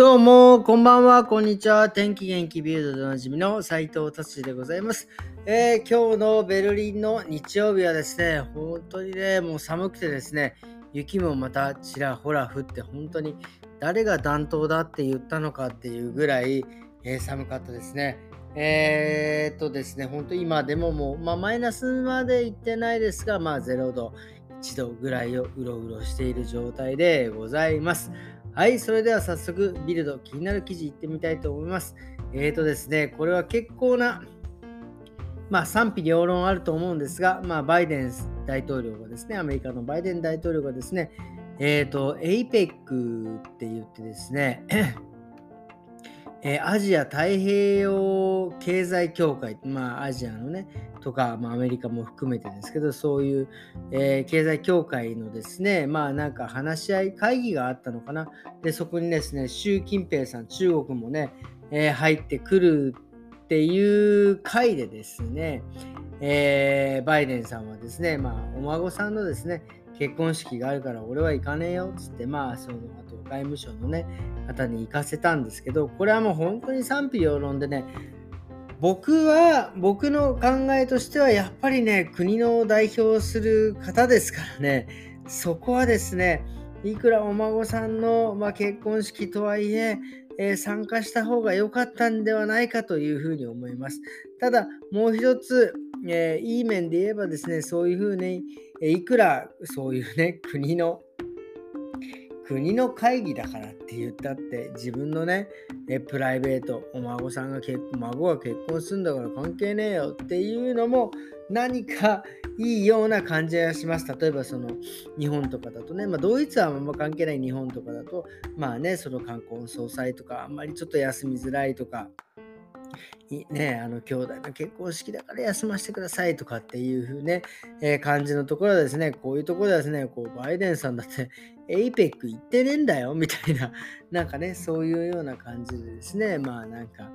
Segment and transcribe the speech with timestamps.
[0.00, 1.90] どうも、こんばんは、こんにちは。
[1.90, 5.06] 天気元気ビルドでおなじみの斉藤達でございます、
[5.44, 10.56] えー、今日のベルリンの日曜日はですね、本当にね、もう寒くてですね、
[10.94, 13.36] 雪もまたちらほら降って、本当に
[13.78, 16.64] 誰が暖冬だって言ったのかっていうぐらい、
[17.04, 18.16] えー、寒かったですね。
[18.54, 24.14] えー、っとですね、本当今でももう、まあ、マイナスまで行ってないですが、まあ0度、
[24.62, 28.10] 1度ぐらいをうろうろしている状態でございます。
[28.52, 31.94] はい、それでは早速、ビルド気になる記事いってみたいと思います。
[32.32, 34.22] えーとですね、これは結構な、
[35.50, 38.12] まあ、賛否両論あると思うんですが、まあ、バイデン
[38.46, 41.12] 大統領がですね、アメリカのバイデン大統領がですね、
[41.60, 44.64] えっ、ー、と、APEC って言ってですね、
[46.42, 50.66] えー、アジア太平洋経済協会、まあアジアのね、
[51.00, 53.48] とか、まあ、アメリカも含めてですけど、そういう、
[53.90, 58.28] えー、経済協会のですね、まあなんか話し合い会議があったのかな。
[58.62, 61.32] で、そこにですね、習近平さん、中国もね、
[61.70, 62.94] えー、入ってくる
[63.44, 65.62] っていう会でですね、
[66.20, 69.62] え、バイデンさんはですね、まあお孫さんのですね、
[69.98, 74.04] 結婚式があるから俺は行かねえよっつって、まあその後外務省のね、
[74.48, 77.84] 方に行かせたんですけど、これはもう本当に賛否両論でね、
[78.80, 84.88] 僕は、僕の考えとしては、やっぱりね、国の代表する方ですからね、
[85.28, 86.42] そこはですね、
[86.82, 89.98] いくらお孫さんの、まあ、結婚式とはいえ
[90.38, 94.00] えー、参加した方が良かったんではないかというふうに思います。
[94.40, 95.74] ただ、もう一つ、
[96.08, 98.42] えー、いい面で言えばですね、そういうふうに、
[98.80, 101.02] いくらそういうね、国の
[102.50, 105.48] 国の会議だからって言ったって自分のね
[105.88, 111.12] えプライベートお孫さんが結孫が結婚するんだから関係ねえよっていうのも
[111.48, 112.24] 何か
[112.58, 114.16] いいような感じがします。
[114.18, 114.68] 例えばその
[115.16, 118.26] 日本とかだとね、まあ、ドイツはあんま関係ない日本とかだと
[118.56, 122.08] まあねその観光総裁とかあんまりちょっと休みづらいとか
[123.50, 127.42] ね、あの兄弟の結婚式だから休ませてくださいとかっていう風ね、
[127.80, 131.30] えー、感じのところですね、こういうところでですね、こうバイデンさんだって
[131.68, 133.72] APEC 行ってねえんだよみたいな、
[134.10, 137.08] なんかね、そういうような感じでですね、まあなんか、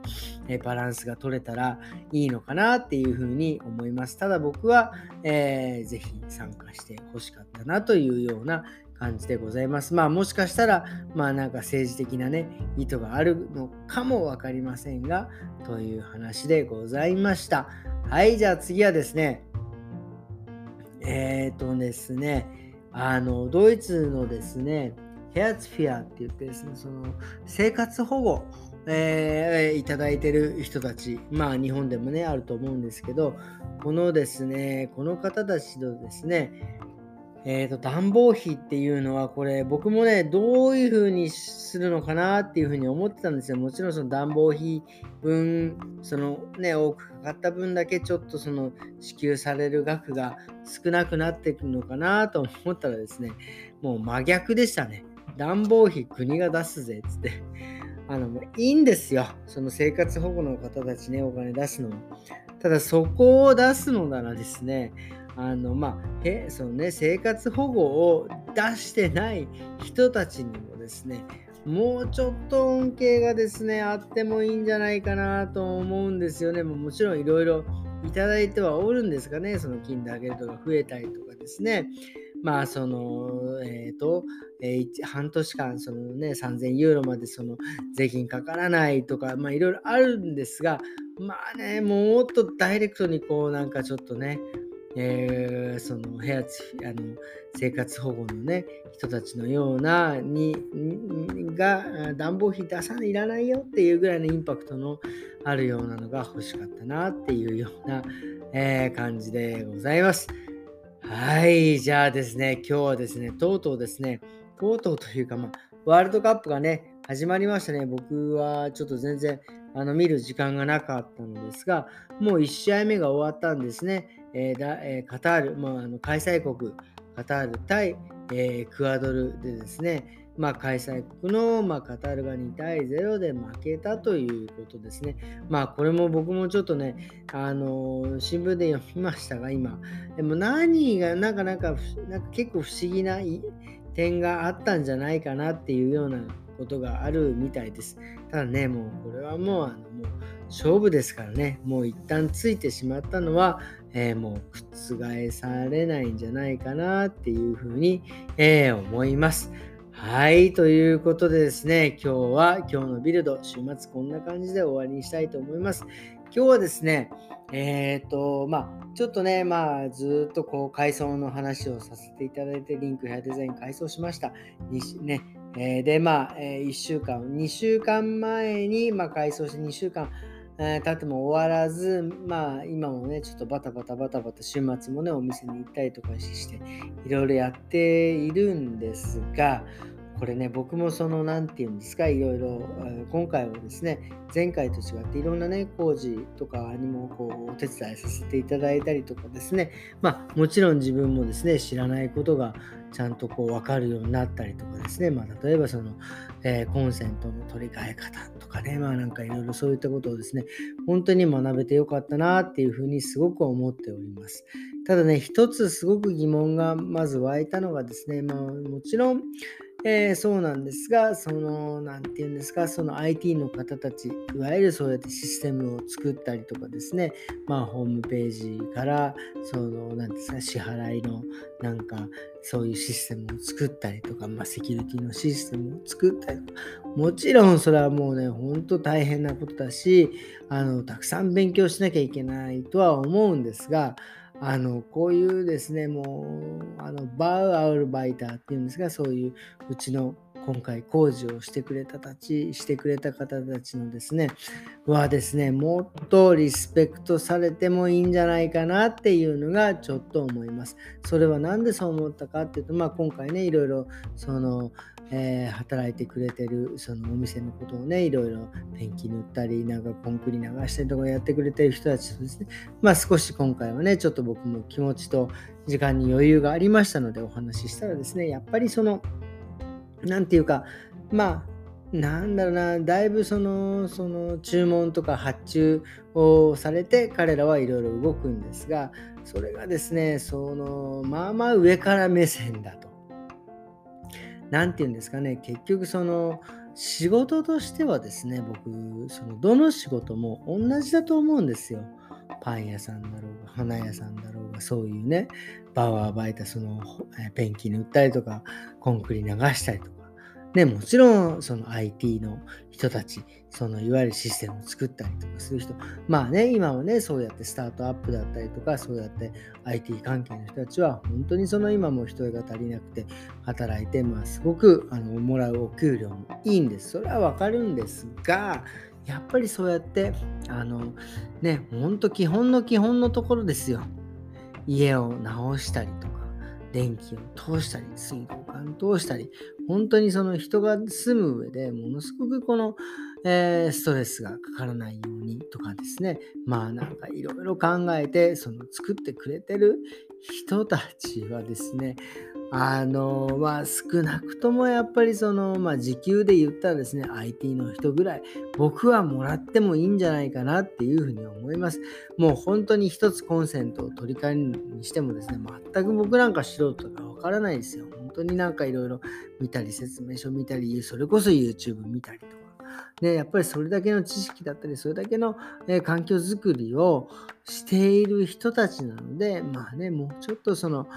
[0.47, 1.79] えー、バランスが取れたら
[2.13, 4.17] いいのかなっていう風に思います。
[4.17, 4.93] ただ僕は、
[5.23, 8.63] えー、ぜひ参加してほしかったなというような
[8.99, 9.93] 感じでございます。
[9.93, 12.47] まあもしかしたら、まあなんか政治的なね、
[12.77, 15.29] 意図があるのかも分かりませんが、
[15.65, 17.67] という話でございました。
[18.09, 19.43] はい、じゃあ次はですね、
[21.01, 22.47] えっ、ー、とですね、
[22.91, 24.93] あの、ドイツのですね、
[25.33, 27.13] ヘアツフィアって言ってですね、その
[27.45, 28.45] 生活保護、
[28.87, 33.35] えー、いただいてる人たち、まあ日本でもね、あると思うんですけど、
[33.83, 36.79] このですね、この方たちのですね、
[37.47, 43.57] えーと、暖房費っていうのはこれ僕もねどういう風にするのかなっていう風に思ってたんですよ。
[43.57, 44.81] もちろんその暖房費
[45.21, 53.31] 分そのね多くかかった分だけちょっとその支給される額が少なくなってくるのかなと思ったらですね
[53.83, 55.05] もう真逆でしたね。
[55.37, 57.43] 暖房費国が出すぜっつって。
[58.07, 59.25] あのもういいんですよ。
[59.45, 61.95] その生活保護の方たちねお金出すのも。
[62.59, 64.91] ただそこを出すのならですね
[65.37, 69.47] あのまあ、そのね、生活保護を出してない
[69.83, 71.23] 人たちにもですね、
[71.65, 76.63] もうちょっと恩恵がですね、あってもいいんじゃないかなと思うんですよね。
[76.63, 77.65] もちろんいろいろ
[78.05, 81.87] いただいてはおるんですがね、その金だけとか増えたりとかですね。
[82.43, 84.23] まあ、その、えっ、ー、と、
[84.61, 87.57] えー、半年間、そのね、3000ユーロまでその
[87.95, 90.79] 税金かからないとか、まあ、いろいろあるんですが、
[91.19, 94.39] まあね、もっとダイレクトにこう、なんかちょっとね、
[94.95, 97.15] えー、その部屋あの
[97.57, 100.55] 生活保護のね人たちのようなに
[101.55, 104.99] が暖房費出さないいらないよっていうぐらいのインパクトの
[105.43, 108.03] あるようなのが欲しかったなっていうような、
[108.53, 110.27] えー、感じでございます。
[111.01, 114.21] はい、じゃあですね、今日はですね、とうとうですね、
[114.59, 115.51] とうとうというか、まあ、
[115.85, 117.85] ワールドカップがね、始まりましたね。
[117.85, 119.39] 僕はちょっと全然
[119.75, 121.87] あの見る時間がなかったのですが、
[122.19, 124.24] もう1試合目が終わったんですね。
[124.35, 126.73] えーだえー、カタール、まあ、あの開催国、
[127.15, 127.95] カタール対、
[128.33, 135.15] えー、クアドルでですね、まあ、開催国の、まあ、カタールが2対0で負けたということですね。
[135.47, 139.79] まあ、これも僕もちょっとね、あのー、新聞で読みましたが、今。
[140.17, 141.77] でも何が、なんかなんか、
[142.09, 143.19] なんか結構不思議な
[143.93, 146.19] 点があったんじゃないかなっていうような
[146.57, 147.97] ことがあるみたいです。
[148.29, 150.07] ただね、もうこれはもう、あのもう
[150.47, 153.61] 勝負ですからね、もう一旦ついてしまったのは、
[153.95, 154.41] えー、もう
[154.73, 158.03] 覆されないんじゃないかなっていうふうに、
[158.37, 159.51] えー、思います。
[159.91, 165.85] はい、ということでですね、今日は今日のビルド、週末こんな感じで終わりにしたいと思います。
[166.35, 167.09] 今日はですね、
[167.53, 174.33] えっ、ー、と、まあ、ちょっとね、まあ、ずっとこう、階層の話をさせていただいて、リンクヘアデザイン改装しました。
[175.01, 175.21] ね
[175.57, 180.09] えー、で、まあ、え、1週間、2週間前に、まあ、改装して2週間、
[180.57, 186.59] えー、経っても終わらず、まあ、今もね、ちょっとバタバタバタバタ、週末もね、お店に行ったりとかして、
[187.05, 189.63] いろいろやっているんですが、
[190.19, 192.67] これね、僕もその、何て言うんですか、いろいろ、
[193.11, 199.71] 今回はですね、前回と違っていろんなね、工事とかにもこう、お手伝いさせていただいたりとかですね、
[200.01, 202.53] まあ、もちろん自分もですね、知らないことが
[202.91, 205.91] ちゃんとこう、分かるようになったりとかですね、まあ、例えばその、
[206.47, 210.45] えー、コンセントの取り替え方とかね、まあなんかいろいろそういったことをですね、
[210.85, 214.45] 本当に学べてよかったなっていうふうにすごく思っております。
[214.85, 219.23] ただね、一つすごく疑問がまず湧いたのがですね、まあもちろん、
[219.87, 227.13] えー、そうなんですが、その、なんていうんですか、その IT の方たち、いわゆるそうやってシステムを作ったりとかですね、
[227.45, 231.21] まあ、ホームページから、その、なんですか、支払いの、
[231.61, 232.07] なんか、
[232.41, 236.59] そういうシステムを作ったりとか、まあ、セキュリティのシステムを作ったりとか、
[236.95, 240.09] もちろんそれはもうね、ほんと大変なことだし、
[240.49, 243.95] あの、たくさん勉強しなきゃいけないとは思うんですが、
[244.41, 249.33] あの、こういうですね、もう、あの、バウアウルバイターっていうんですが、そういう
[249.69, 254.29] うちの今回工事をしてくれたたち、してくれた方たちのですね、
[254.85, 260.77] はですね、もっとリスペクトされてもいいんじゃないかなっていうのがちょっと思います。
[261.03, 264.71] それは何でそう思ったかっていうと、まあ今回ね、いろいろその、
[265.11, 268.47] えー、働いてくれてるそのお店のことをね、いろいろ
[268.77, 272.47] ペンキ塗ったり、なんかコンクリ流したりとかやってくれてる人たちとですね、
[272.83, 275.29] まあ少し今回はね、ちょっと僕も気持ちと
[275.65, 279.01] 時間に余裕がありましたのでお話ししたらですね、やっぱりその、
[280.05, 280.65] なんていうか、
[281.11, 281.55] まあ、
[281.95, 288.91] なんだろうな、だいぶその、その注文とか発注をされて、彼らはいろいろ動くんですが、
[289.23, 292.89] それがですね、その、まあまあ上から目線だと。
[294.51, 296.41] 何て言うんですかね、結局その
[296.75, 301.83] 仕事としてはですね、僕、そのどの仕事も同じだと思うんですよ。
[302.45, 305.27] パン屋さんだろうが、花屋さんだろうが、そういうね、
[305.73, 306.79] バワーバイタその
[307.33, 308.43] ペンキ塗ったりとか、
[308.79, 309.91] コンクリ流したりとか、
[310.53, 312.37] ね、もちろんその IT の
[312.69, 315.73] 人たち、そのいわゆるシステムを作ったりとかする人、
[316.07, 319.33] まあね、今はね、そうやってスタートアップだったりとか、そうやって
[319.63, 323.07] IT 関係の人たちは、本当にその今も人手が足りなくて
[323.41, 326.91] 働いて、まあすごくあのもらうお給料もいいんです。
[326.91, 328.63] それはわかるんですが、
[329.05, 330.13] やっぱりそうやって、
[330.49, 330.93] あの、
[331.41, 333.81] ね、ほんと基本の基本のところですよ。
[334.67, 336.25] 家を直したりとか、
[336.71, 339.29] 電気を通したり、水道管通したり、
[339.67, 342.75] 本当にその人が住む上でものすごくこの、
[343.25, 349.77] えー、ストレスがかからないようにとかですね、まあなんかいろいろ考えて、その作ってくれてる
[350.21, 351.95] 人たちはですね、
[352.51, 358.23] あの、まあ、少なくともやっぱりその、まあ、時給で言ったらですね、IT の人ぐらい、
[358.57, 361.81] 僕はもらってもいいんじゃないかなっていうふうに思います。
[362.17, 365.39] もう本当に一つコンセントを取り替えるにしてもですね、
[365.73, 367.85] 全く僕なんか素人がわからないですよ。
[367.97, 369.01] 本当になんかいろいろ
[369.39, 372.45] 見たり、説明書見たり、それこそ YouTube 見たりとか。
[373.01, 375.35] ね、やっぱりそれだけの知識だったり、それだけの、
[375.67, 377.09] え環境づくりを
[377.43, 380.87] している人たちなので、まあね、もうちょっとその、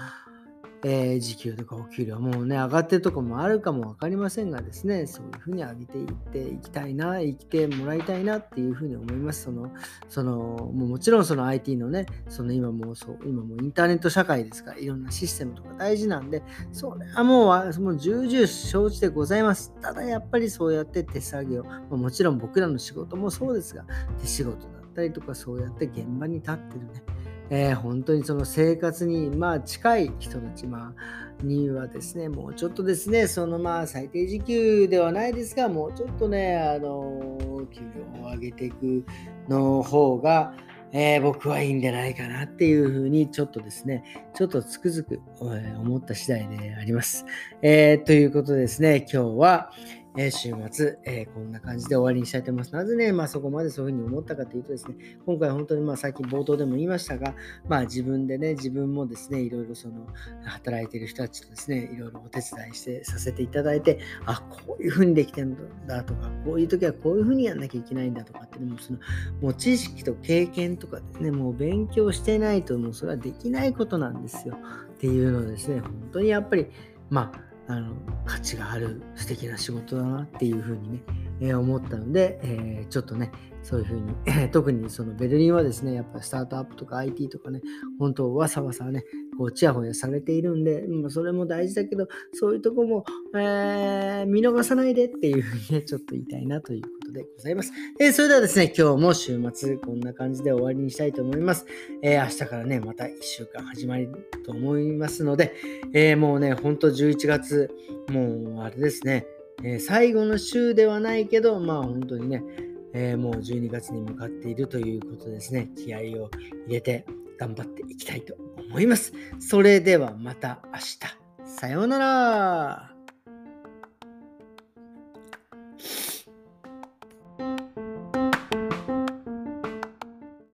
[0.83, 9.43] えー、時給とかお給料もうね、上がってるとこもあるかも分かりませんがですね、そういうふうに上げていっていきたいな、生きてもらいたいなっていうふうに思います。
[9.43, 9.71] その、
[10.07, 10.33] その、
[10.73, 19.73] もうもちろんその IT のね、その今もそう、今もインターネット社会ですから、いろんなシステムとか大事なんで、それはもう、もう重々承知でございます。
[19.81, 23.85] ただやっぱりそうやって手作業、ま、もちろん僕らの仕事もそうですが、
[24.21, 27.03] 手仕事だったりとか、そうやって現場に立ってるね、
[27.49, 37.81] えー、本当にその生活に、まあ、近い人たち、まあ、にはですね、もうちょっとですね、そのまあ最低時給ではないですが、もうちょっとね、あの、給
[38.15, 39.05] 料を上げていく
[39.47, 40.53] の方が、
[40.91, 44.03] えー、僕はいいんじゃないかなっていうふうにちょっとですね、
[44.33, 47.25] ちょっとつくづく思った次第であります。
[47.61, 49.71] えー、ということでですね、今日は、
[50.17, 52.73] え週末、えー、こんな感じで終わりにしたいと思います。
[52.73, 57.35] なぜね、まあ、そこまでそういうふうに思ったかというとですね、今回本当にまあさっき冒頭でも言いましたが、
[57.67, 60.07] まあ自分でね、自分もですね、いろいろその
[60.43, 68.99] 働いている人たちとですね、いろいろお手伝いしてさせていただいて、あ、こういうふうにできてるんだとか、こういう時はこういうふうにやんなきゃいけないんだとかっていうのも、その
[69.41, 74.57] もう知識と経験とかですね、もう勉強してないともうそれはできないことなんですよ
[74.93, 76.67] っていうのをですね、本当にやっぱり、
[77.09, 77.93] まああの
[78.25, 80.99] 価値がある素敵な仕事だなっていうふうにね、
[81.39, 83.31] えー、思ったので、えー、ちょっとね、
[83.63, 87.61] そういうふうに、 特にそのベルリンはですね、やっぱスタートアップとか IT とかね、
[87.97, 89.03] 本当わさわさね、
[89.37, 97.71] こう、ちやほやされているんで、それも大事だけど、そういうとこも、えー、見逃さないでっていうふうにね、ちょっと言いたいなということでございます。
[97.99, 101.65] えー、それではですね、今日も週末、こんな感じで終わりにしたいと思います。
[102.01, 104.09] えー、明日からね、また1週間始まる
[104.45, 105.53] と思いますので、
[105.93, 107.69] えー、もうね、ほんと11月、
[108.09, 109.25] もうあれですね、
[109.63, 112.43] えー、最後の週ではないけど、まあ本当にね、
[112.93, 115.69] えー、もう12月に向かっているということですね。
[115.75, 116.29] 気合を
[116.67, 117.05] 入れて
[117.37, 118.35] 頑張っていきたいと
[118.69, 119.13] 思います。
[119.39, 120.99] それではまた明日。
[121.45, 122.98] さようなら。